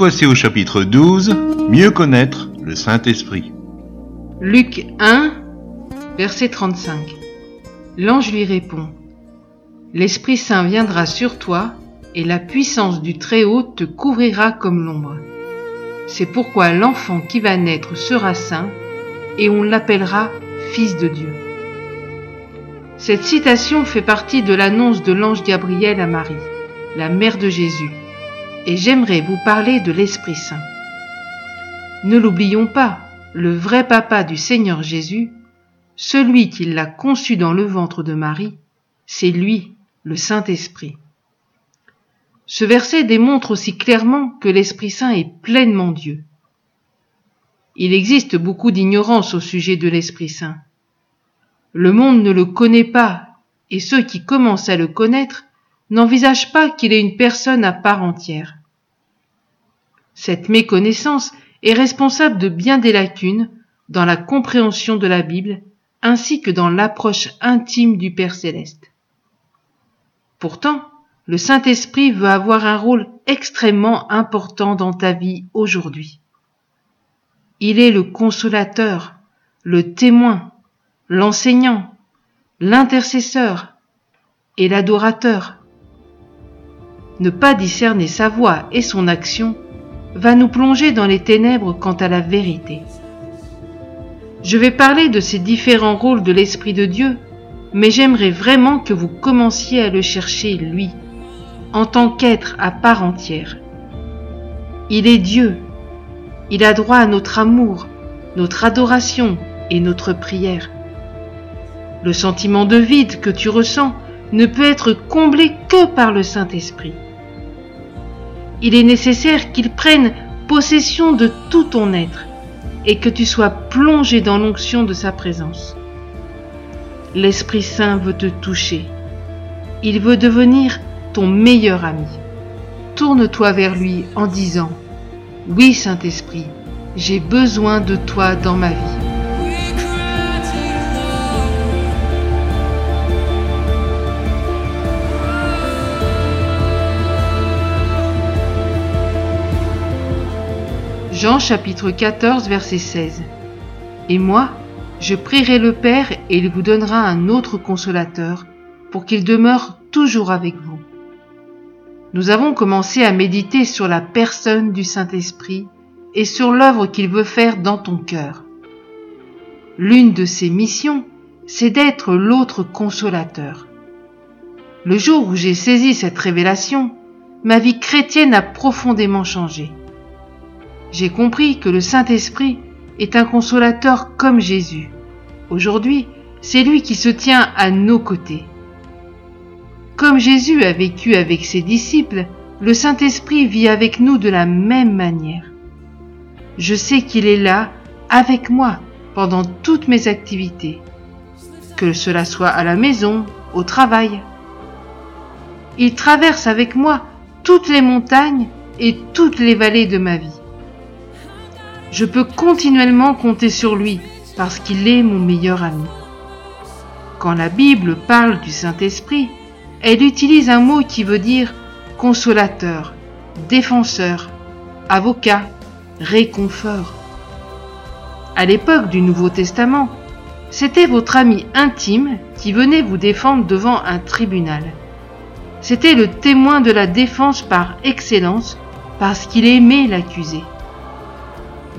voici 0.00 0.24
au 0.24 0.34
chapitre 0.34 0.82
12, 0.82 1.36
Mieux 1.68 1.90
connaître 1.90 2.48
le 2.62 2.74
Saint-Esprit. 2.74 3.52
Luc 4.40 4.86
1, 4.98 5.34
verset 6.16 6.48
35. 6.48 6.96
L'ange 7.98 8.32
lui 8.32 8.46
répond, 8.46 8.88
L'Esprit 9.92 10.38
Saint 10.38 10.64
viendra 10.64 11.04
sur 11.04 11.38
toi, 11.38 11.74
et 12.14 12.24
la 12.24 12.38
puissance 12.38 13.02
du 13.02 13.18
Très-Haut 13.18 13.62
te 13.62 13.84
couvrira 13.84 14.52
comme 14.52 14.86
l'ombre. 14.86 15.16
C'est 16.06 16.24
pourquoi 16.24 16.72
l'enfant 16.72 17.20
qui 17.20 17.40
va 17.40 17.58
naître 17.58 17.94
sera 17.94 18.32
saint, 18.32 18.70
et 19.36 19.50
on 19.50 19.62
l'appellera 19.62 20.30
Fils 20.72 20.96
de 20.96 21.08
Dieu. 21.08 21.34
Cette 22.96 23.24
citation 23.24 23.84
fait 23.84 24.00
partie 24.00 24.42
de 24.42 24.54
l'annonce 24.54 25.02
de 25.02 25.12
l'ange 25.12 25.44
Gabriel 25.44 26.00
à 26.00 26.06
Marie, 26.06 26.46
la 26.96 27.10
mère 27.10 27.36
de 27.36 27.50
Jésus, 27.50 27.90
et 28.70 28.76
j'aimerais 28.76 29.20
vous 29.20 29.36
parler 29.44 29.80
de 29.80 29.90
l'Esprit 29.90 30.36
Saint. 30.36 30.62
Ne 32.04 32.16
l'oublions 32.16 32.68
pas, 32.68 33.00
le 33.34 33.52
vrai 33.52 33.88
papa 33.88 34.22
du 34.22 34.36
Seigneur 34.36 34.84
Jésus, 34.84 35.32
celui 35.96 36.50
qui 36.50 36.66
l'a 36.66 36.86
conçu 36.86 37.36
dans 37.36 37.52
le 37.52 37.64
ventre 37.64 38.04
de 38.04 38.14
Marie, 38.14 38.56
c'est 39.06 39.32
lui, 39.32 39.74
le 40.04 40.14
Saint-Esprit. 40.14 40.96
Ce 42.46 42.64
verset 42.64 43.02
démontre 43.02 43.50
aussi 43.50 43.76
clairement 43.76 44.28
que 44.40 44.48
l'Esprit 44.48 44.90
Saint 44.90 45.10
est 45.10 45.32
pleinement 45.42 45.90
Dieu. 45.90 46.22
Il 47.74 47.92
existe 47.92 48.36
beaucoup 48.36 48.70
d'ignorance 48.70 49.34
au 49.34 49.40
sujet 49.40 49.76
de 49.76 49.88
l'Esprit 49.88 50.28
Saint. 50.28 50.58
Le 51.72 51.90
monde 51.90 52.22
ne 52.22 52.30
le 52.30 52.44
connaît 52.44 52.84
pas, 52.84 53.30
et 53.72 53.80
ceux 53.80 54.02
qui 54.02 54.24
commencent 54.24 54.68
à 54.68 54.76
le 54.76 54.86
connaître 54.86 55.46
n'envisagent 55.90 56.52
pas 56.52 56.70
qu'il 56.70 56.92
est 56.92 57.00
une 57.00 57.16
personne 57.16 57.64
à 57.64 57.72
part 57.72 58.04
entière. 58.04 58.59
Cette 60.14 60.48
méconnaissance 60.48 61.32
est 61.62 61.72
responsable 61.72 62.38
de 62.38 62.48
bien 62.48 62.78
des 62.78 62.92
lacunes 62.92 63.50
dans 63.88 64.04
la 64.04 64.16
compréhension 64.16 64.96
de 64.96 65.06
la 65.06 65.22
Bible 65.22 65.62
ainsi 66.02 66.40
que 66.40 66.50
dans 66.50 66.70
l'approche 66.70 67.28
intime 67.40 67.96
du 67.96 68.14
Père 68.14 68.34
céleste. 68.34 68.90
Pourtant, 70.38 70.82
le 71.26 71.36
Saint-Esprit 71.36 72.12
veut 72.12 72.28
avoir 72.28 72.64
un 72.64 72.76
rôle 72.76 73.06
extrêmement 73.26 74.10
important 74.10 74.74
dans 74.74 74.92
ta 74.92 75.12
vie 75.12 75.44
aujourd'hui. 75.52 76.20
Il 77.60 77.78
est 77.78 77.90
le 77.90 78.02
consolateur, 78.02 79.14
le 79.62 79.94
témoin, 79.94 80.52
l'enseignant, 81.08 81.94
l'intercesseur 82.58 83.74
et 84.56 84.68
l'adorateur. 84.68 85.58
Ne 87.20 87.28
pas 87.28 87.52
discerner 87.52 88.06
sa 88.06 88.30
voix 88.30 88.66
et 88.72 88.80
son 88.80 89.06
action 89.06 89.56
va 90.14 90.34
nous 90.34 90.48
plonger 90.48 90.92
dans 90.92 91.06
les 91.06 91.20
ténèbres 91.20 91.72
quant 91.72 91.92
à 91.92 92.08
la 92.08 92.20
vérité. 92.20 92.82
Je 94.42 94.56
vais 94.56 94.70
parler 94.70 95.08
de 95.08 95.20
ces 95.20 95.38
différents 95.38 95.96
rôles 95.96 96.22
de 96.22 96.32
l'Esprit 96.32 96.72
de 96.72 96.86
Dieu, 96.86 97.18
mais 97.72 97.90
j'aimerais 97.90 98.30
vraiment 98.30 98.78
que 98.78 98.94
vous 98.94 99.08
commenciez 99.08 99.82
à 99.82 99.90
le 99.90 100.02
chercher, 100.02 100.54
lui, 100.54 100.90
en 101.72 101.86
tant 101.86 102.10
qu'être 102.10 102.56
à 102.58 102.70
part 102.70 103.04
entière. 103.04 103.58
Il 104.88 105.06
est 105.06 105.18
Dieu. 105.18 105.58
Il 106.50 106.64
a 106.64 106.72
droit 106.72 106.96
à 106.96 107.06
notre 107.06 107.38
amour, 107.38 107.86
notre 108.36 108.64
adoration 108.64 109.38
et 109.70 109.78
notre 109.78 110.12
prière. 110.12 110.70
Le 112.02 112.12
sentiment 112.12 112.64
de 112.64 112.76
vide 112.76 113.20
que 113.20 113.30
tu 113.30 113.48
ressens 113.48 113.94
ne 114.32 114.46
peut 114.46 114.64
être 114.64 114.92
comblé 114.92 115.52
que 115.68 115.86
par 115.86 116.12
le 116.12 116.22
Saint-Esprit. 116.22 116.94
Il 118.62 118.74
est 118.74 118.82
nécessaire 118.82 119.52
qu'il 119.52 119.70
prenne 119.70 120.12
possession 120.46 121.12
de 121.12 121.30
tout 121.50 121.64
ton 121.64 121.92
être 121.92 122.26
et 122.84 122.98
que 122.98 123.08
tu 123.08 123.24
sois 123.24 123.50
plongé 123.50 124.20
dans 124.20 124.38
l'onction 124.38 124.82
de 124.84 124.92
sa 124.92 125.12
présence. 125.12 125.76
L'Esprit 127.14 127.62
Saint 127.62 127.96
veut 127.96 128.16
te 128.16 128.26
toucher. 128.26 128.86
Il 129.82 130.00
veut 130.00 130.16
devenir 130.16 130.78
ton 131.12 131.26
meilleur 131.26 131.84
ami. 131.84 132.06
Tourne-toi 132.96 133.52
vers 133.52 133.74
lui 133.74 134.04
en 134.14 134.26
disant, 134.26 134.70
Oui 135.48 135.74
Saint-Esprit, 135.74 136.46
j'ai 136.96 137.20
besoin 137.20 137.80
de 137.80 137.96
toi 137.96 138.36
dans 138.36 138.56
ma 138.56 138.70
vie. 138.70 139.09
Jean 151.20 151.38
chapitre 151.38 151.90
14 151.90 152.48
verset 152.48 152.78
16. 152.78 153.22
Et 154.08 154.18
moi, 154.18 154.52
je 155.00 155.14
prierai 155.14 155.58
le 155.58 155.74
Père 155.74 156.10
et 156.12 156.38
il 156.38 156.48
vous 156.48 156.62
donnera 156.62 157.02
un 157.02 157.28
autre 157.28 157.58
consolateur 157.58 158.46
pour 158.90 159.04
qu'il 159.04 159.22
demeure 159.22 159.76
toujours 159.90 160.30
avec 160.30 160.54
vous. 160.56 160.78
Nous 162.14 162.30
avons 162.30 162.54
commencé 162.54 163.04
à 163.04 163.12
méditer 163.12 163.66
sur 163.66 163.86
la 163.86 164.00
personne 164.00 164.72
du 164.72 164.82
Saint-Esprit 164.82 165.68
et 166.14 166.24
sur 166.24 166.52
l'œuvre 166.52 166.86
qu'il 166.86 167.10
veut 167.10 167.22
faire 167.22 167.58
dans 167.58 167.76
ton 167.76 167.98
cœur. 167.98 168.46
L'une 169.76 170.14
de 170.14 170.24
ses 170.24 170.48
missions, 170.48 171.04
c'est 171.46 171.68
d'être 171.68 172.14
l'autre 172.14 172.62
consolateur. 172.62 173.66
Le 174.86 174.96
jour 174.96 175.28
où 175.28 175.36
j'ai 175.36 175.52
saisi 175.52 175.92
cette 175.92 176.18
révélation, 176.18 176.92
ma 177.44 177.58
vie 177.58 177.78
chrétienne 177.78 178.32
a 178.32 178.40
profondément 178.40 179.24
changé 179.24 179.70
j'ai 180.92 181.08
compris 181.08 181.58
que 181.58 181.68
le 181.68 181.80
Saint-Esprit 181.80 182.58
est 182.98 183.16
un 183.16 183.24
consolateur 183.24 184.16
comme 184.16 184.40
Jésus. 184.40 184.90
Aujourd'hui, 185.48 186.06
c'est 186.42 186.64
lui 186.64 186.82
qui 186.82 186.94
se 186.94 187.08
tient 187.08 187.48
à 187.56 187.70
nos 187.70 187.98
côtés. 187.98 188.44
Comme 189.96 190.18
Jésus 190.18 190.62
a 190.64 190.72
vécu 190.72 191.14
avec 191.14 191.44
ses 191.44 191.62
disciples, 191.62 192.26
le 192.60 192.74
Saint-Esprit 192.74 193.46
vit 193.46 193.68
avec 193.68 194.00
nous 194.00 194.18
de 194.18 194.28
la 194.28 194.46
même 194.46 194.94
manière. 194.94 195.44
Je 196.58 196.74
sais 196.74 197.02
qu'il 197.02 197.26
est 197.26 197.36
là, 197.36 197.70
avec 198.08 198.50
moi, 198.50 198.80
pendant 199.14 199.44
toutes 199.44 199.88
mes 199.88 200.08
activités, 200.08 200.80
que 201.76 201.92
cela 201.92 202.24
soit 202.24 202.48
à 202.48 202.64
la 202.64 202.76
maison, 202.76 203.24
au 203.54 203.62
travail. 203.62 204.20
Il 205.78 205.94
traverse 205.94 206.46
avec 206.46 206.74
moi 206.74 207.06
toutes 207.44 207.68
les 207.68 207.80
montagnes 207.80 208.48
et 208.78 208.98
toutes 209.14 209.38
les 209.38 209.54
vallées 209.54 209.86
de 209.86 209.98
ma 209.98 210.16
vie. 210.16 210.39
Je 211.90 212.04
peux 212.04 212.24
continuellement 212.24 213.14
compter 213.14 213.50
sur 213.50 213.74
lui 213.74 214.00
parce 214.36 214.60
qu'il 214.60 214.86
est 214.86 215.02
mon 215.02 215.18
meilleur 215.18 215.64
ami. 215.64 215.84
Quand 217.18 217.34
la 217.34 217.48
Bible 217.48 217.96
parle 218.06 218.40
du 218.40 218.50
Saint-Esprit, 218.50 219.28
elle 219.82 220.02
utilise 220.02 220.48
un 220.50 220.60
mot 220.60 220.82
qui 220.86 221.02
veut 221.02 221.18
dire 221.18 221.52
consolateur, 221.98 222.94
défenseur, 223.48 224.30
avocat, 224.88 225.42
réconfort. 226.00 226.94
À 228.36 228.46
l'époque 228.46 228.88
du 228.88 229.02
Nouveau 229.02 229.28
Testament, 229.28 229.88
c'était 230.50 230.86
votre 230.86 231.16
ami 231.16 231.46
intime 231.54 232.18
qui 232.36 232.52
venait 232.52 232.82
vous 232.82 232.98
défendre 232.98 233.46
devant 233.46 233.82
un 233.82 233.98
tribunal. 233.98 234.62
C'était 235.60 235.94
le 235.94 236.08
témoin 236.08 236.60
de 236.60 236.70
la 236.70 236.86
défense 236.86 237.42
par 237.42 237.76
excellence 237.82 238.56
parce 239.00 239.26
qu'il 239.26 239.44
aimait 239.44 239.88
l'accusé. 239.88 240.40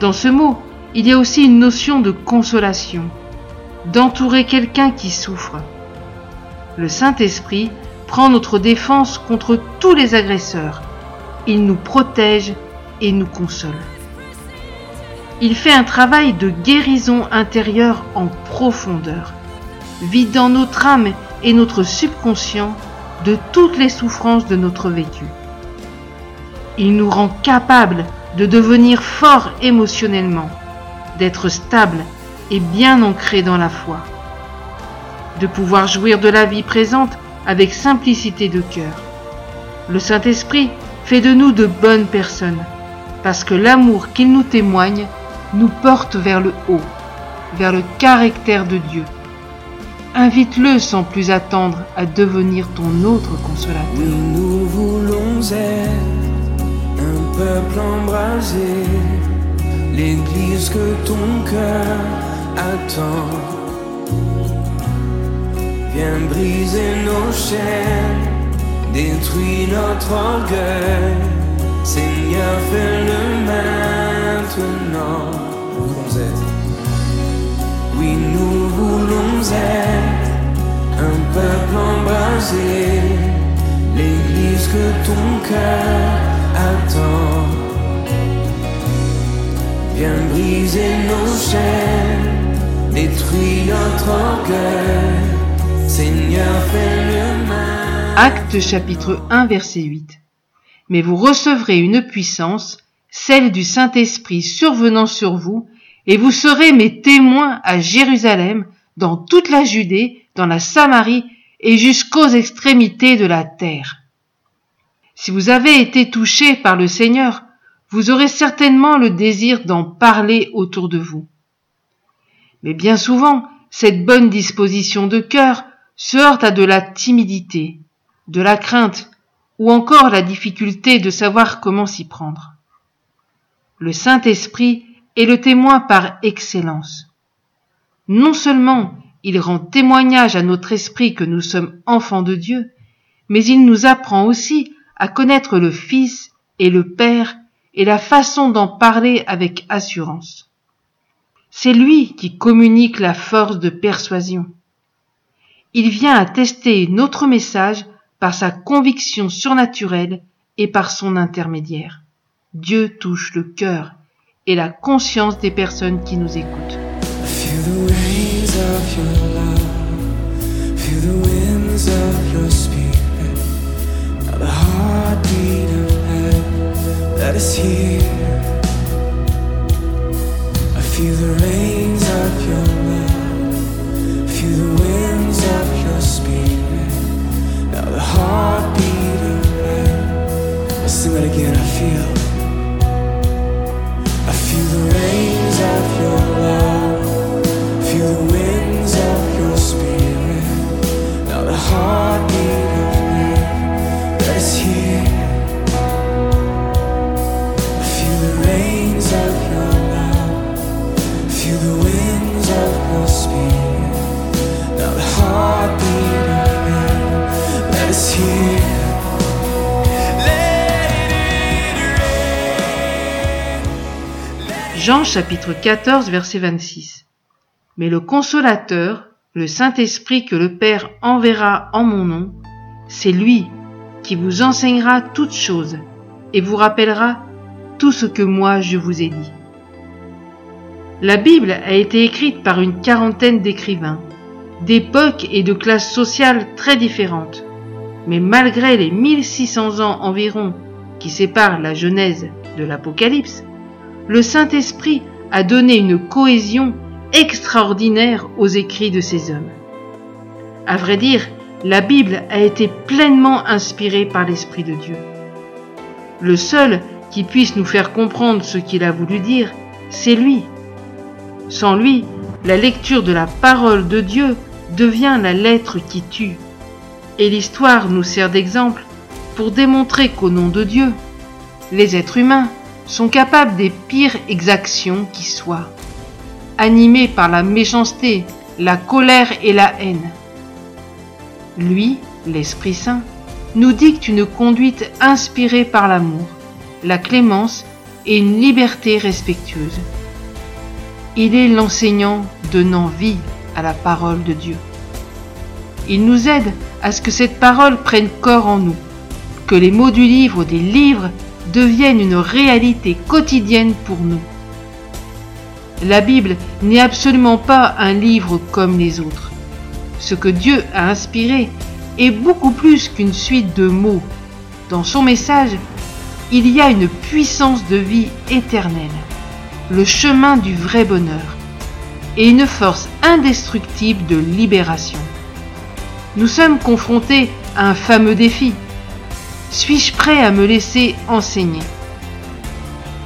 Dans 0.02 0.14
ce 0.14 0.28
mot, 0.28 0.60
il 0.96 1.08
y 1.08 1.12
a 1.12 1.20
aussi 1.20 1.44
une 1.46 1.60
notion 1.60 2.00
de 2.00 2.10
consolation, 2.10 3.04
d'entourer 3.86 4.46
quelqu'un 4.46 4.90
qui 4.90 5.12
souffre. 5.12 5.58
Le 6.76 6.90
Saint-Esprit 6.90 7.70
prend 8.08 8.28
notre 8.28 8.58
défense 8.58 9.20
contre 9.20 9.60
tous 9.80 9.94
les 9.94 10.16
agresseurs. 10.16 10.82
Il 11.46 11.66
nous 11.66 11.76
protège 11.76 12.56
et 13.00 13.12
nous 13.12 13.28
console. 13.28 13.78
Il 15.40 15.56
fait 15.56 15.72
un 15.72 15.84
travail 15.84 16.34
de 16.34 16.50
guérison 16.50 17.28
intérieure 17.32 18.04
en 18.16 18.26
profondeur, 18.26 19.34
vidant 20.02 20.50
notre 20.50 20.88
âme 20.88 21.10
et 21.44 21.54
notre 21.54 21.84
subconscient 21.84 22.76
de 23.24 23.38
toutes 23.52 23.78
les 23.78 23.90
souffrances 23.90 24.48
de 24.48 24.56
notre 24.56 24.90
vécu. 24.90 25.26
Il 26.80 26.96
nous 26.96 27.10
rend 27.10 27.30
capables 27.44 28.04
de 28.38 28.46
devenir 28.46 29.04
fort 29.04 29.52
émotionnellement, 29.62 30.50
d'être 31.20 31.50
stable 31.50 31.98
et 32.50 32.60
bien 32.60 33.02
ancré 33.04 33.42
dans 33.42 33.58
la 33.58 33.70
foi, 33.70 33.98
de 35.40 35.48
pouvoir 35.48 35.88
jouir 35.88 36.20
de 36.20 36.30
la 36.30 36.46
vie 36.46 36.64
présente 36.64 37.18
avec 37.46 37.74
simplicité 37.74 38.50
de 38.50 38.62
cœur. 38.62 38.94
Le 39.90 40.00
Saint-Esprit 40.00 40.70
fait 41.06 41.22
de 41.22 41.34
nous 41.34 41.52
de 41.52 41.66
bonnes 41.66 42.06
personnes, 42.06 42.64
parce 43.24 43.44
que 43.44 43.54
l'amour 43.54 44.14
qu'il 44.14 44.32
nous 44.32 44.44
témoigne 44.44 45.08
nous 45.54 45.70
porte 45.82 46.16
vers 46.16 46.40
le 46.40 46.54
haut, 46.70 46.82
vers 47.58 47.72
le 47.72 47.84
caractère 47.98 48.66
de 48.66 48.78
Dieu. 48.78 49.04
Invite-le 50.16 50.80
sans 50.80 51.04
plus 51.04 51.32
attendre 51.32 51.80
à 51.96 52.06
devenir 52.06 52.68
ton 52.76 53.06
autre 53.06 53.42
consolateur. 53.42 53.86
nous 53.96 54.66
voulons 54.66 55.42
être 55.54 56.31
peuple 57.42 57.80
embrasé, 57.80 58.74
l'église 59.98 60.70
que 60.70 60.88
ton 61.10 61.26
cœur 61.52 61.98
attend. 62.72 63.30
Viens 65.94 66.22
briser 66.34 66.92
nos 67.08 67.30
chaînes, 67.48 68.26
détruis 68.94 69.68
notre 69.78 70.12
orgueil. 70.30 71.16
Seigneur, 71.84 72.56
fais-le 72.70 73.22
maintenant. 73.52 75.24
Nous 75.74 75.88
voulons 75.88 76.14
être. 76.28 76.48
Oui, 77.98 78.12
nous 78.36 78.58
voulons 78.80 79.40
être 79.80 80.32
un 81.10 81.18
peuple 81.38 81.76
embrasé, 81.90 82.72
l'église 83.98 84.68
que 84.74 84.86
ton 85.08 85.26
cœur 85.50 86.31
attend. 86.62 87.48
Viens 89.96 90.22
briser 90.32 90.94
nos 91.10 91.28
notre. 91.38 92.32
Seigneur, 95.88 96.64
fais-le 96.72 97.48
mal. 97.48 98.18
Acte 98.18 98.60
chapitre 98.60 99.22
1 99.30 99.46
verset 99.48 99.82
8. 99.82 100.20
Mais 100.90 101.02
vous 101.02 101.16
recevrez 101.16 101.80
une 101.80 102.02
puissance, 102.02 102.78
celle 103.10 103.52
du 103.52 103.64
Saint-Esprit 103.64 104.42
survenant 104.42 105.06
sur 105.06 105.36
vous, 105.36 105.68
et 106.08 106.18
vous 106.18 106.32
serez 106.32 106.72
mes 106.74 107.02
témoins 107.02 107.62
à 107.64 107.80
Jérusalem, 107.80 108.66
dans 108.98 109.18
toute 109.18 109.50
la 109.50 109.64
Judée, 109.64 110.26
dans 110.36 110.48
la 110.48 110.60
Samarie 110.60 111.26
et 111.60 111.78
jusqu'aux 111.78 112.28
extrémités 112.28 113.18
de 113.18 113.26
la 113.26 113.44
terre. 113.44 114.01
Si 115.24 115.30
vous 115.30 115.50
avez 115.50 115.80
été 115.80 116.10
touché 116.10 116.56
par 116.56 116.76
le 116.76 116.88
Seigneur, 116.88 117.44
vous 117.92 118.10
aurez 118.10 118.28
certainement 118.28 118.98
le 118.98 119.12
désir 119.12 119.64
d'en 119.66 119.84
parler 119.84 120.50
autour 120.52 120.90
de 120.90 120.98
vous. 120.98 121.28
Mais 122.64 122.74
bien 122.74 122.98
souvent, 122.98 123.48
cette 123.70 124.04
bonne 124.04 124.32
disposition 124.32 125.06
de 125.06 125.20
cœur 125.20 125.64
se 125.96 126.18
heurte 126.18 126.44
à 126.44 126.50
de 126.50 126.64
la 126.64 126.82
timidité, 126.82 127.78
de 128.30 128.42
la 128.42 128.58
crainte, 128.58 129.12
ou 129.60 129.72
encore 129.72 130.10
la 130.10 130.24
difficulté 130.24 130.98
de 130.98 131.12
savoir 131.12 131.62
comment 131.62 131.86
s'y 131.86 132.08
prendre. 132.08 132.54
Le 133.78 133.94
Saint-Esprit 133.94 134.88
est 135.18 135.26
le 135.26 135.40
témoin 135.40 135.82
par 135.82 136.18
excellence. 136.24 137.10
Non 138.08 138.34
seulement 138.34 138.96
il 139.22 139.40
rend 139.40 139.60
témoignage 139.60 140.36
à 140.36 140.42
notre 140.42 140.72
esprit 140.72 141.14
que 141.14 141.24
nous 141.24 141.42
sommes 141.42 141.80
enfants 141.86 142.24
de 142.24 142.34
Dieu, 142.34 142.72
mais 143.30 143.46
il 143.46 143.68
nous 143.68 143.86
apprend 143.86 144.26
aussi 144.26 144.71
à 145.02 145.08
connaître 145.08 145.58
le 145.58 145.72
Fils 145.72 146.32
et 146.60 146.70
le 146.70 146.94
Père 146.94 147.36
et 147.74 147.86
la 147.86 147.98
façon 147.98 148.50
d'en 148.50 148.68
parler 148.68 149.24
avec 149.26 149.66
assurance. 149.68 150.52
C'est 151.50 151.74
lui 151.74 152.14
qui 152.14 152.38
communique 152.38 153.00
la 153.00 153.16
force 153.16 153.58
de 153.58 153.70
persuasion. 153.70 154.46
Il 155.74 155.90
vient 155.90 156.14
attester 156.14 156.86
notre 156.88 157.26
message 157.26 157.84
par 158.20 158.36
sa 158.36 158.52
conviction 158.52 159.28
surnaturelle 159.28 160.22
et 160.60 160.68
par 160.68 160.92
son 160.92 161.16
intermédiaire. 161.16 162.02
Dieu 162.54 162.96
touche 163.00 163.34
le 163.34 163.42
cœur 163.42 163.94
et 164.46 164.54
la 164.54 164.70
conscience 164.70 165.40
des 165.40 165.50
personnes 165.50 166.04
qui 166.04 166.18
nous 166.18 166.38
écoutent. 166.38 166.78
Heartbeat 174.92 175.70
of 175.70 175.90
heaven 176.12 177.16
that 177.16 177.34
is 177.34 177.56
here. 177.56 178.02
I 180.76 180.82
feel 180.82 181.16
the 181.16 181.34
rains 181.46 182.04
of 182.22 182.32
your 182.50 182.66
love. 182.90 184.30
Feel 184.36 184.58
the 184.58 184.72
winds 184.84 185.40
of 185.58 185.66
your 185.84 186.02
spirit. 186.02 186.94
Now 187.72 187.86
the 187.90 188.02
heartbeat 188.02 189.22
of 189.32 189.46
heaven. 189.66 190.68
Let's 190.82 190.94
sing 190.94 191.16
it 191.16 191.24
again. 191.34 191.56
I 191.56 191.66
feel. 191.80 192.21
Jean 224.76 225.04
chapitre 225.04 225.54
14 225.54 226.10
verset 226.10 226.40
26. 226.40 227.06
Mais 227.78 227.90
le 227.90 228.00
consolateur, 228.00 229.10
le 229.36 229.46
Saint-Esprit 229.46 230.26
que 230.26 230.36
le 230.36 230.58
Père 230.58 230.90
enverra 231.04 231.70
en 231.74 231.84
mon 231.84 232.04
nom, 232.04 232.34
c'est 232.88 233.12
lui 233.12 233.46
qui 234.02 234.16
vous 234.16 234.42
enseignera 234.42 235.02
toutes 235.02 235.36
choses 235.36 235.78
et 236.34 236.42
vous 236.42 236.56
rappellera 236.56 237.24
tout 237.78 237.92
ce 237.92 238.08
que 238.08 238.24
moi 238.24 238.62
je 238.62 238.78
vous 238.78 239.04
ai 239.04 239.10
dit. 239.10 239.32
La 241.04 241.18
Bible 241.18 241.52
a 241.52 241.74
été 241.74 242.04
écrite 242.04 242.42
par 242.42 242.62
une 242.62 242.82
quarantaine 242.82 243.42
d'écrivains, 243.42 244.00
d'époques 244.62 245.28
et 245.32 245.44
de 245.44 245.54
classes 245.54 245.94
sociales 245.94 246.48
très 246.56 246.78
différentes. 246.78 247.46
Mais 248.08 248.20
malgré 248.20 248.78
les 248.78 248.92
1600 248.92 249.80
ans 249.80 250.00
environ 250.02 250.54
qui 251.00 251.10
séparent 251.10 251.60
la 251.60 251.74
Genèse 251.74 252.28
de 252.58 252.64
l'Apocalypse, 252.64 253.44
le 254.08 254.22
Saint-Esprit 254.22 255.04
a 255.32 255.44
donné 255.44 255.78
une 255.78 256.00
cohésion 256.00 256.74
extraordinaire 257.14 258.28
aux 258.38 258.48
écrits 258.48 258.92
de 258.92 259.02
ces 259.02 259.32
hommes. 259.32 259.50
À 260.68 260.78
vrai 260.78 260.98
dire, 260.98 261.28
la 261.64 261.82
Bible 261.82 262.24
a 262.30 262.40
été 262.40 262.70
pleinement 262.88 263.46
inspirée 263.46 264.06
par 264.06 264.26
l'Esprit 264.26 264.64
de 264.64 264.74
Dieu. 264.74 264.96
Le 266.22 266.36
seul 266.36 266.82
qui 267.12 267.24
puisse 267.24 267.56
nous 267.56 267.66
faire 267.66 267.94
comprendre 267.94 268.44
ce 268.44 268.58
qu'il 268.58 268.84
a 268.84 268.92
voulu 268.92 269.20
dire, 269.20 269.52
c'est 269.90 270.16
lui. 270.16 270.44
Sans 271.50 271.76
lui, 271.76 272.06
la 272.46 272.58
lecture 272.58 273.04
de 273.04 273.12
la 273.12 273.28
parole 273.28 273.88
de 273.88 274.02
Dieu 274.02 274.36
devient 274.76 275.20
la 275.22 275.34
lettre 275.34 275.78
qui 275.80 276.02
tue. 276.02 276.38
Et 277.22 277.30
l'histoire 277.30 277.88
nous 277.88 278.02
sert 278.02 278.32
d'exemple 278.32 278.84
pour 279.36 279.52
démontrer 279.52 280.10
qu'au 280.10 280.32
nom 280.32 280.48
de 280.48 280.64
Dieu, 280.64 280.92
les 281.72 281.96
êtres 281.96 282.18
humains 282.18 282.50
sont 282.88 283.10
capables 283.10 283.56
des 283.58 283.70
pires 283.70 284.18
exactions 284.28 285.06
qui 285.14 285.26
soient, 285.26 285.70
animés 286.58 287.08
par 287.08 287.30
la 287.30 287.44
méchanceté, 287.44 288.26
la 288.58 288.76
colère 288.76 289.28
et 289.44 289.54
la 289.54 289.80
haine. 289.80 290.10
Lui, 291.60 292.00
l'Esprit 292.26 292.74
Saint, 292.74 293.04
nous 293.54 293.72
dicte 293.72 294.08
une 294.08 294.26
conduite 294.26 294.90
inspirée 295.00 295.64
par 295.64 295.88
l'amour, 295.88 296.26
la 296.84 296.98
clémence 296.98 297.66
et 298.08 298.18
une 298.18 298.42
liberté 298.42 298.98
respectueuse. 298.98 299.80
Il 301.16 301.36
est 301.36 301.50
l'enseignant 301.50 302.26
donnant 302.52 302.88
vie 302.88 303.18
à 303.56 303.62
la 303.62 303.76
parole 303.76 304.24
de 304.24 304.34
Dieu. 304.34 304.56
Il 305.94 306.06
nous 306.06 306.30
aide 306.30 306.54
à 306.82 306.94
ce 306.94 307.02
que 307.02 307.12
cette 307.12 307.38
parole 307.38 307.76
prenne 307.76 308.08
corps 308.22 308.48
en 308.48 308.60
nous, 308.60 308.78
que 309.46 309.56
les 309.56 309.72
mots 309.72 309.92
du 309.92 310.04
livre 310.04 310.46
des 310.46 310.58
livres 310.58 311.10
deviennent 311.52 312.00
une 312.00 312.16
réalité 312.16 312.96
quotidienne 313.10 313.74
pour 313.84 313.98
nous. 314.00 314.22
La 315.84 316.00
Bible 316.00 316.38
n'est 316.62 316.80
absolument 316.80 317.38
pas 317.38 317.76
un 317.78 317.92
livre 317.92 318.40
comme 318.54 318.80
les 318.80 319.02
autres. 319.02 319.34
Ce 320.00 320.16
que 320.16 320.30
Dieu 320.30 320.64
a 320.74 320.90
inspiré 320.90 321.50
est 321.98 322.12
beaucoup 322.12 322.52
plus 322.52 322.88
qu'une 322.88 323.12
suite 323.12 323.54
de 323.58 323.68
mots. 323.68 324.02
Dans 324.70 324.86
son 324.86 325.04
message, 325.04 325.58
il 326.32 326.48
y 326.48 326.62
a 326.62 326.70
une 326.70 326.88
puissance 326.88 327.68
de 327.68 327.76
vie 327.76 328.08
éternelle, 328.30 328.98
le 329.70 329.84
chemin 329.84 330.38
du 330.38 330.56
vrai 330.56 330.86
bonheur, 330.86 331.36
et 332.16 332.30
une 332.30 332.48
force 332.48 332.88
indestructible 333.04 334.06
de 334.06 334.16
libération. 334.16 335.00
Nous 336.18 336.28
sommes 336.28 336.60
confrontés 336.60 337.30
à 337.56 337.70
un 337.70 337.74
fameux 337.74 338.16
défi. 338.16 338.54
Suis-je 339.50 339.94
prêt 339.94 340.22
à 340.22 340.32
me 340.32 340.46
laisser 340.46 340.96
enseigner? 341.08 341.62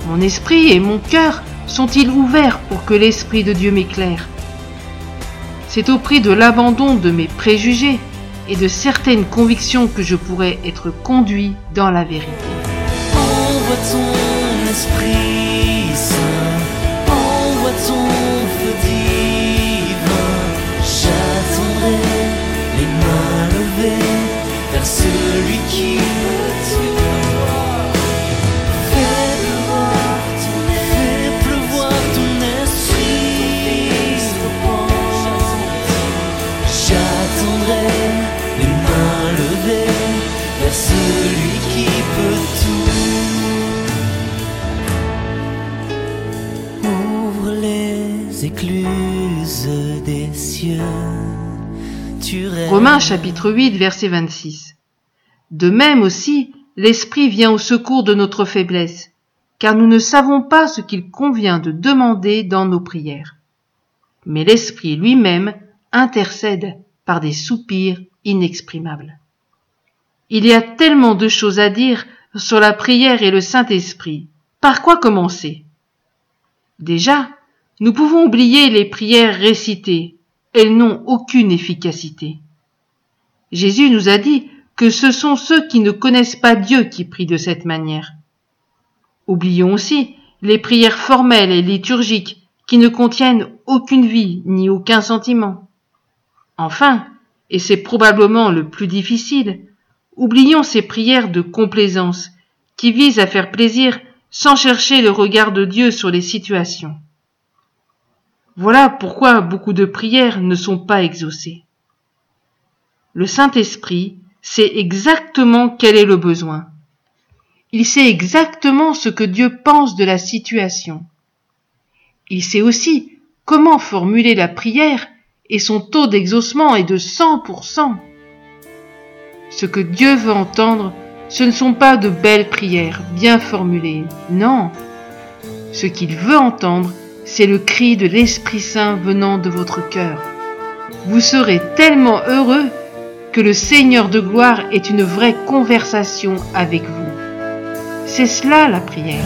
Mon 0.07 0.19
esprit 0.21 0.71
et 0.71 0.79
mon 0.79 0.97
cœur 0.97 1.43
sont-ils 1.67 2.09
ouverts 2.09 2.57
pour 2.67 2.83
que 2.83 2.95
l'Esprit 2.95 3.43
de 3.43 3.53
Dieu 3.53 3.71
m'éclaire? 3.71 4.27
C'est 5.67 5.89
au 5.89 5.99
prix 5.99 6.19
de 6.19 6.31
l'abandon 6.31 6.95
de 6.95 7.11
mes 7.11 7.27
préjugés 7.27 7.99
et 8.49 8.55
de 8.55 8.67
certaines 8.67 9.25
convictions 9.25 9.87
que 9.87 10.01
je 10.01 10.15
pourrais 10.15 10.57
être 10.65 10.89
conduit 10.89 11.53
dans 11.75 11.91
la 11.91 12.03
vérité. 12.03 12.25
Chapitre 53.05 53.51
8 53.51 53.77
verset 53.77 54.07
26. 54.07 54.77
De 55.51 55.69
même 55.69 56.01
aussi, 56.01 56.55
l'Esprit 56.75 57.29
vient 57.29 57.51
au 57.51 57.59
secours 57.59 58.03
de 58.03 58.15
notre 58.15 58.45
faiblesse, 58.45 59.11
car 59.59 59.75
nous 59.75 59.85
ne 59.85 59.99
savons 59.99 60.41
pas 60.41 60.67
ce 60.67 60.81
qu'il 60.81 61.11
convient 61.11 61.59
de 61.59 61.71
demander 61.71 62.41
dans 62.41 62.65
nos 62.65 62.79
prières. 62.79 63.35
Mais 64.25 64.43
l'Esprit 64.43 64.95
lui-même 64.95 65.53
intercède 65.91 66.79
par 67.05 67.19
des 67.19 67.31
soupirs 67.31 68.01
inexprimables. 68.23 69.19
Il 70.31 70.43
y 70.43 70.53
a 70.53 70.63
tellement 70.63 71.13
de 71.13 71.27
choses 71.27 71.59
à 71.59 71.69
dire 71.69 72.07
sur 72.35 72.59
la 72.59 72.73
prière 72.73 73.21
et 73.21 73.29
le 73.29 73.39
Saint-Esprit. 73.39 74.29
Par 74.61 74.81
quoi 74.81 74.97
commencer? 74.97 75.63
Déjà, 76.79 77.29
nous 77.79 77.93
pouvons 77.93 78.25
oublier 78.25 78.71
les 78.71 78.85
prières 78.85 79.37
récitées. 79.37 80.15
Elles 80.53 80.75
n'ont 80.75 81.03
aucune 81.05 81.51
efficacité. 81.51 82.39
Jésus 83.55 83.89
nous 83.89 84.09
a 84.09 84.17
dit 84.17 84.49
que 84.75 84.89
ce 84.89 85.11
sont 85.11 85.37
ceux 85.37 85.65
qui 85.69 85.79
ne 85.79 85.91
connaissent 85.91 86.35
pas 86.35 86.57
Dieu 86.57 86.83
qui 86.83 87.05
prient 87.05 87.25
de 87.25 87.37
cette 87.37 87.63
manière. 87.63 88.11
Oublions 89.27 89.71
aussi 89.71 90.17
les 90.41 90.57
prières 90.57 90.97
formelles 90.97 91.51
et 91.51 91.61
liturgiques 91.61 92.49
qui 92.67 92.77
ne 92.77 92.89
contiennent 92.89 93.47
aucune 93.65 94.07
vie 94.07 94.41
ni 94.43 94.67
aucun 94.67 94.99
sentiment. 94.99 95.69
Enfin, 96.57 97.07
et 97.49 97.59
c'est 97.59 97.77
probablement 97.77 98.49
le 98.49 98.69
plus 98.69 98.87
difficile, 98.87 99.61
oublions 100.17 100.63
ces 100.63 100.81
prières 100.81 101.29
de 101.29 101.39
complaisance 101.39 102.31
qui 102.75 102.91
visent 102.91 103.19
à 103.19 103.27
faire 103.27 103.51
plaisir 103.51 103.97
sans 104.31 104.57
chercher 104.57 105.01
le 105.01 105.11
regard 105.11 105.53
de 105.53 105.63
Dieu 105.63 105.91
sur 105.91 106.09
les 106.09 106.21
situations. 106.21 106.95
Voilà 108.57 108.89
pourquoi 108.89 109.39
beaucoup 109.39 109.71
de 109.71 109.85
prières 109.85 110.41
ne 110.41 110.55
sont 110.55 110.77
pas 110.77 111.03
exaucées. 111.03 111.63
Le 113.15 113.25
Saint-Esprit 113.25 114.17
sait 114.41 114.77
exactement 114.77 115.69
quel 115.69 115.95
est 115.95 116.03
le 116.03 116.17
besoin. 116.17 116.65
Il 117.71 117.85
sait 117.85 118.09
exactement 118.09 118.93
ce 118.93 119.07
que 119.07 119.23
Dieu 119.23 119.57
pense 119.63 119.95
de 119.95 120.03
la 120.03 120.17
situation. 120.17 121.05
Il 122.29 122.43
sait 122.43 122.61
aussi 122.61 123.13
comment 123.45 123.79
formuler 123.79 124.35
la 124.35 124.49
prière 124.49 125.07
et 125.49 125.59
son 125.59 125.79
taux 125.79 126.07
d'exaucement 126.07 126.75
est 126.75 126.83
de 126.83 126.97
100%. 126.97 127.95
Ce 129.49 129.65
que 129.65 129.79
Dieu 129.79 130.15
veut 130.15 130.33
entendre, 130.33 130.91
ce 131.29 131.45
ne 131.45 131.51
sont 131.51 131.73
pas 131.73 131.95
de 131.95 132.09
belles 132.09 132.49
prières 132.49 133.01
bien 133.13 133.39
formulées, 133.39 134.03
non. 134.29 134.71
Ce 135.71 135.87
qu'il 135.87 136.17
veut 136.17 136.37
entendre, 136.37 136.91
c'est 137.23 137.47
le 137.47 137.59
cri 137.59 137.95
de 137.95 138.07
l'Esprit 138.07 138.59
Saint 138.59 138.97
venant 138.97 139.37
de 139.37 139.49
votre 139.49 139.87
cœur. 139.87 140.21
Vous 141.05 141.21
serez 141.21 141.61
tellement 141.77 142.19
heureux 142.27 142.69
que 143.35 143.41
le 143.41 143.51
Seigneur 143.51 144.07
de 144.07 144.21
gloire 144.21 144.61
est 144.71 144.89
une 144.89 145.03
vraie 145.03 145.35
conversation 145.45 146.37
avec 146.53 146.83
vous. 146.83 147.11
C'est 148.05 148.27
cela 148.27 148.69
la 148.69 148.79
prière. 148.79 149.25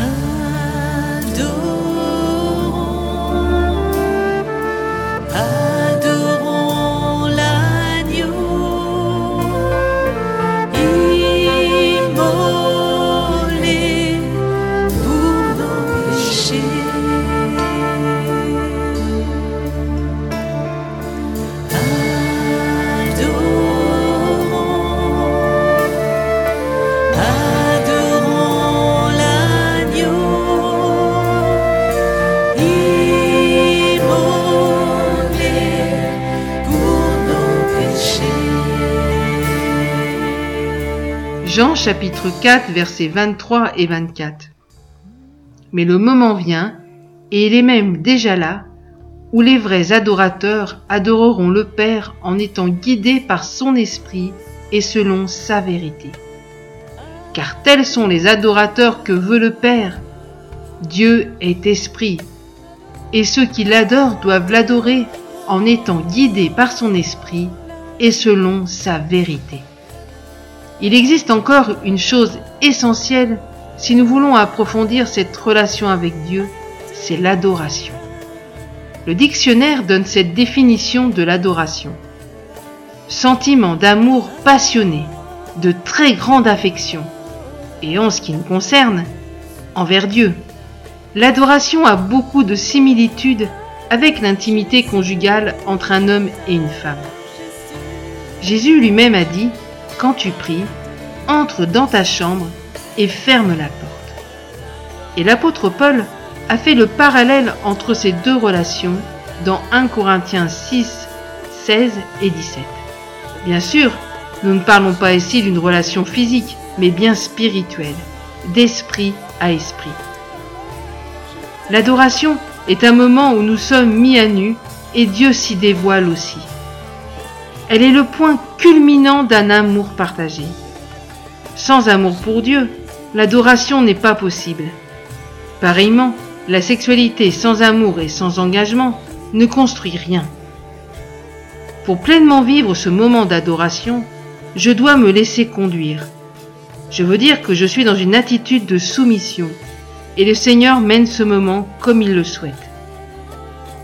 Jean 41.60 41.76
chapitre 41.76 42.30
4 42.42 42.72
versets 42.72 43.10
23 43.10 43.74
et 43.76 43.86
24. 43.86 44.52
Mais 45.74 45.84
le 45.84 45.98
moment 45.98 46.34
vient, 46.34 46.78
et 47.32 47.48
il 47.48 47.54
est 47.54 47.64
même 47.64 47.98
déjà 47.98 48.38
là, 48.38 48.64
où 49.34 49.42
les 49.42 49.58
vrais 49.58 49.92
adorateurs 49.92 50.86
adoreront 50.88 51.50
le 51.50 51.66
Père 51.66 52.16
en 52.24 52.40
étant 52.40 52.70
guidés 52.70 53.20
par 53.20 53.44
son 53.44 53.76
esprit 53.76 54.32
et 54.72 54.80
selon 54.80 55.28
sa 55.28 55.60
vérité. 55.60 56.14
Car 57.34 57.62
tels 57.62 57.86
sont 57.86 58.08
les 58.08 58.26
adorateurs 58.26 59.04
que 59.04 59.12
veut 59.12 59.40
le 59.40 59.52
Père. 59.52 60.00
Dieu 60.84 61.34
est 61.42 61.68
esprit, 61.68 62.20
et 63.12 63.26
ceux 63.26 63.46
qui 63.46 63.66
l'adorent 63.66 64.22
doivent 64.22 64.50
l'adorer 64.50 65.08
en 65.50 65.66
étant 65.66 66.00
guidés 66.00 66.52
par 66.56 66.72
son 66.72 66.94
esprit 66.94 67.50
et 68.00 68.12
selon 68.14 68.66
sa 68.66 68.98
vérité. 68.98 69.60
Il 70.82 70.94
existe 70.94 71.30
encore 71.30 71.76
une 71.84 71.98
chose 71.98 72.40
essentielle 72.62 73.38
si 73.78 73.96
nous 73.96 74.06
voulons 74.06 74.36
approfondir 74.36 75.08
cette 75.08 75.36
relation 75.36 75.90
avec 75.90 76.24
Dieu, 76.24 76.48
c'est 76.94 77.18
l'adoration. 77.18 77.94
Le 79.06 79.16
dictionnaire 79.16 79.84
donne 79.84 80.06
cette 80.06 80.34
définition 80.34 81.10
de 81.10 81.24
l'adoration. 81.24 81.92
Sentiment 83.08 83.76
d'amour 83.76 84.30
passionné, 84.44 85.04
de 85.62 85.74
très 85.84 86.14
grande 86.14 86.48
affection, 86.48 87.04
et 87.82 87.98
en 87.98 88.10
ce 88.10 88.22
qui 88.22 88.34
nous 88.34 88.44
concerne, 88.44 89.04
envers 89.76 90.08
Dieu. 90.08 90.34
L'adoration 91.16 91.86
a 91.86 91.96
beaucoup 91.96 92.44
de 92.44 92.56
similitudes 92.56 93.48
avec 93.90 94.22
l'intimité 94.22 94.84
conjugale 94.84 95.56
entre 95.66 95.92
un 95.92 96.08
homme 96.08 96.30
et 96.48 96.54
une 96.54 96.70
femme. 96.70 96.98
Jésus 98.42 98.80
lui-même 98.80 99.16
a 99.16 99.24
dit, 99.24 99.50
quand 100.00 100.14
tu 100.14 100.32
pries, 100.32 100.64
entre 101.28 101.66
dans 101.66 101.86
ta 101.86 102.04
chambre 102.04 102.48
et 102.98 103.08
ferme 103.08 103.50
la 103.50 103.66
porte. 103.66 104.14
Et 105.18 105.24
l'apôtre 105.24 105.70
Paul 105.70 106.06
a 106.48 106.58
fait 106.58 106.74
le 106.74 106.88
parallèle 106.88 107.54
entre 107.64 107.94
ces 107.94 108.14
deux 108.14 108.36
relations 108.36 108.96
dans 109.46 109.62
1 109.72 109.88
Corinthiens 109.88 110.48
6, 110.48 111.08
16 111.66 111.92
et 112.22 112.30
17. 112.30 112.64
Bien 113.46 113.60
sûr, 113.60 113.92
nous 114.44 114.54
ne 114.54 114.60
parlons 114.60 114.94
pas 114.94 115.14
ici 115.14 115.44
d'une 115.44 115.60
relation 115.60 116.06
physique, 116.06 116.58
mais 116.78 116.90
bien 116.90 117.14
spirituelle, 117.14 117.96
d'esprit 118.54 119.14
à 119.40 119.52
esprit. 119.52 119.92
L'adoration 121.70 122.38
est 122.68 122.84
un 122.84 122.94
moment 122.94 123.34
où 123.34 123.42
nous 123.42 123.58
sommes 123.58 123.94
mis 123.94 124.18
à 124.18 124.28
nu 124.28 124.56
et 124.96 125.06
Dieu 125.06 125.34
s'y 125.34 125.56
dévoile 125.56 126.08
aussi. 126.10 126.40
Elle 127.70 127.84
est 127.84 127.92
le 127.92 128.04
point 128.04 128.40
culminant 128.58 129.24
d'un 129.24 129.52
amour 129.52 129.90
partagé. 129.90 130.44
Sans 131.56 131.88
amour 131.88 132.16
pour 132.18 132.42
Dieu, 132.42 132.68
l'adoration 133.14 133.82
n'est 133.84 133.94
pas 133.94 134.16
possible. 134.16 134.64
Pareillement, 135.62 136.16
la 136.48 136.62
sexualité 136.62 137.30
sans 137.30 137.62
amour 137.62 138.00
et 138.00 138.08
sans 138.08 138.40
engagement 138.40 139.00
ne 139.34 139.46
construit 139.46 139.96
rien. 139.96 140.26
Pour 141.86 142.00
pleinement 142.00 142.42
vivre 142.42 142.74
ce 142.74 142.90
moment 142.90 143.26
d'adoration, 143.26 144.04
je 144.56 144.72
dois 144.72 144.98
me 144.98 145.12
laisser 145.12 145.46
conduire. 145.46 146.08
Je 146.90 147.04
veux 147.04 147.20
dire 147.20 147.42
que 147.42 147.54
je 147.54 147.66
suis 147.68 147.84
dans 147.84 147.96
une 147.96 148.16
attitude 148.16 148.66
de 148.66 148.80
soumission 148.80 149.48
et 150.18 150.26
le 150.26 150.34
Seigneur 150.34 150.80
mène 150.80 151.06
ce 151.06 151.22
moment 151.22 151.68
comme 151.80 152.02
il 152.02 152.16
le 152.16 152.24
souhaite. 152.24 152.70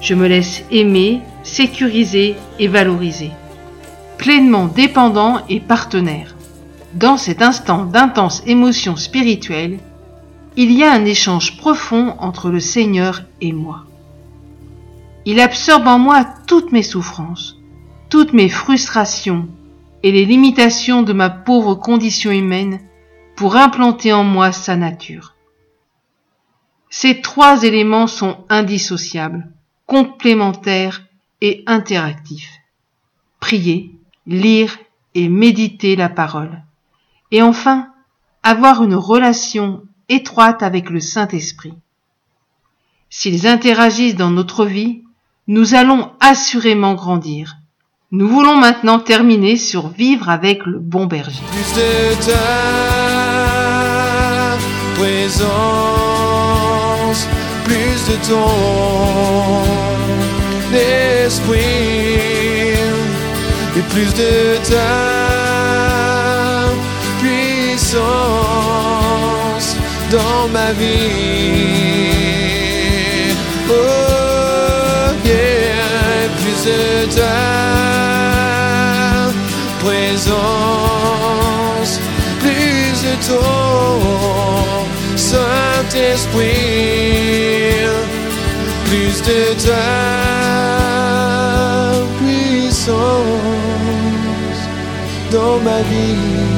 Je 0.02 0.16
me 0.16 0.28
laisse 0.28 0.64
aimer, 0.72 1.22
sécuriser 1.44 2.36
et 2.60 2.68
valoriser, 2.68 3.32
pleinement 4.18 4.66
dépendant 4.66 5.42
et 5.50 5.60
partenaire. 5.60 6.36
Dans 6.94 7.18
cet 7.18 7.42
instant 7.42 7.86
d'intense 7.86 8.42
émotion 8.46 8.96
spirituelle, 8.96 9.80
il 10.56 10.72
y 10.72 10.84
a 10.84 10.92
un 10.92 11.06
échange 11.06 11.58
profond 11.58 12.16
entre 12.20 12.50
le 12.50 12.60
Seigneur 12.60 13.24
et 13.42 13.52
moi. 13.52 13.86
Il 15.26 15.40
absorbe 15.40 15.88
en 15.88 16.00
moi 16.00 16.26
toutes 16.48 16.72
mes 16.72 16.84
souffrances, 16.84 17.58
toutes 18.10 18.34
mes 18.34 18.48
frustrations 18.48 19.48
et 20.04 20.12
les 20.12 20.26
limitations 20.26 21.02
de 21.02 21.14
ma 21.14 21.30
pauvre 21.30 21.76
condition 21.76 22.32
humaine 22.32 22.80
pour 23.36 23.56
implanter 23.56 24.14
en 24.14 24.24
moi 24.24 24.52
sa 24.52 24.76
nature. 24.76 25.36
Ces 26.90 27.22
trois 27.22 27.64
éléments 27.64 28.08
sont 28.08 28.38
indissociables, 28.48 29.52
complémentaires 29.88 31.02
et 31.42 31.64
interactifs. 31.68 32.54
Prier, 33.40 33.95
lire 34.28 34.78
et 35.14 35.30
méditer 35.30 35.96
la 35.96 36.10
parole. 36.10 36.62
Et 37.32 37.42
enfin, 37.42 37.88
avoir 38.44 38.84
une 38.84 38.96
relation 38.96 39.84
étroite 40.10 40.62
avec 40.64 40.90
le 40.90 41.00
Saint-Esprit. 41.00 41.74
S'ils 43.10 43.48
interagissent 43.48 44.16
dans 44.16 44.32
notre 44.32 44.66
vie, 44.66 45.04
nous 45.48 45.74
allons 45.76 46.12
assurément 46.20 46.96
grandir. 46.96 47.56
Nous 48.12 48.28
voulons 48.28 48.58
maintenant 48.58 49.00
terminer 49.00 49.58
sur 49.58 49.90
vivre 49.90 50.30
avec 50.30 50.66
le 50.66 50.80
bon 50.80 51.06
berger. 51.06 51.42
Plus 63.90 64.14
de 64.14 64.58
ta 64.70 64.94
puissance 67.22 68.06
dans 70.12 70.48
ma 70.52 70.72
vie. 70.74 72.06
Oh, 73.70 73.74
yeah, 75.26 76.30
plus 76.40 76.60
de 76.70 76.84
ta 77.16 77.40
présence, 79.80 81.14
plus 82.40 82.94
de 83.06 83.14
ton 83.28 84.86
Saint-Esprit, 85.16 86.44
plus 88.86 89.16
de 89.22 89.42
ta 89.66 91.35
dans 95.32 95.60
ma 95.62 95.82
vie. 95.82 96.55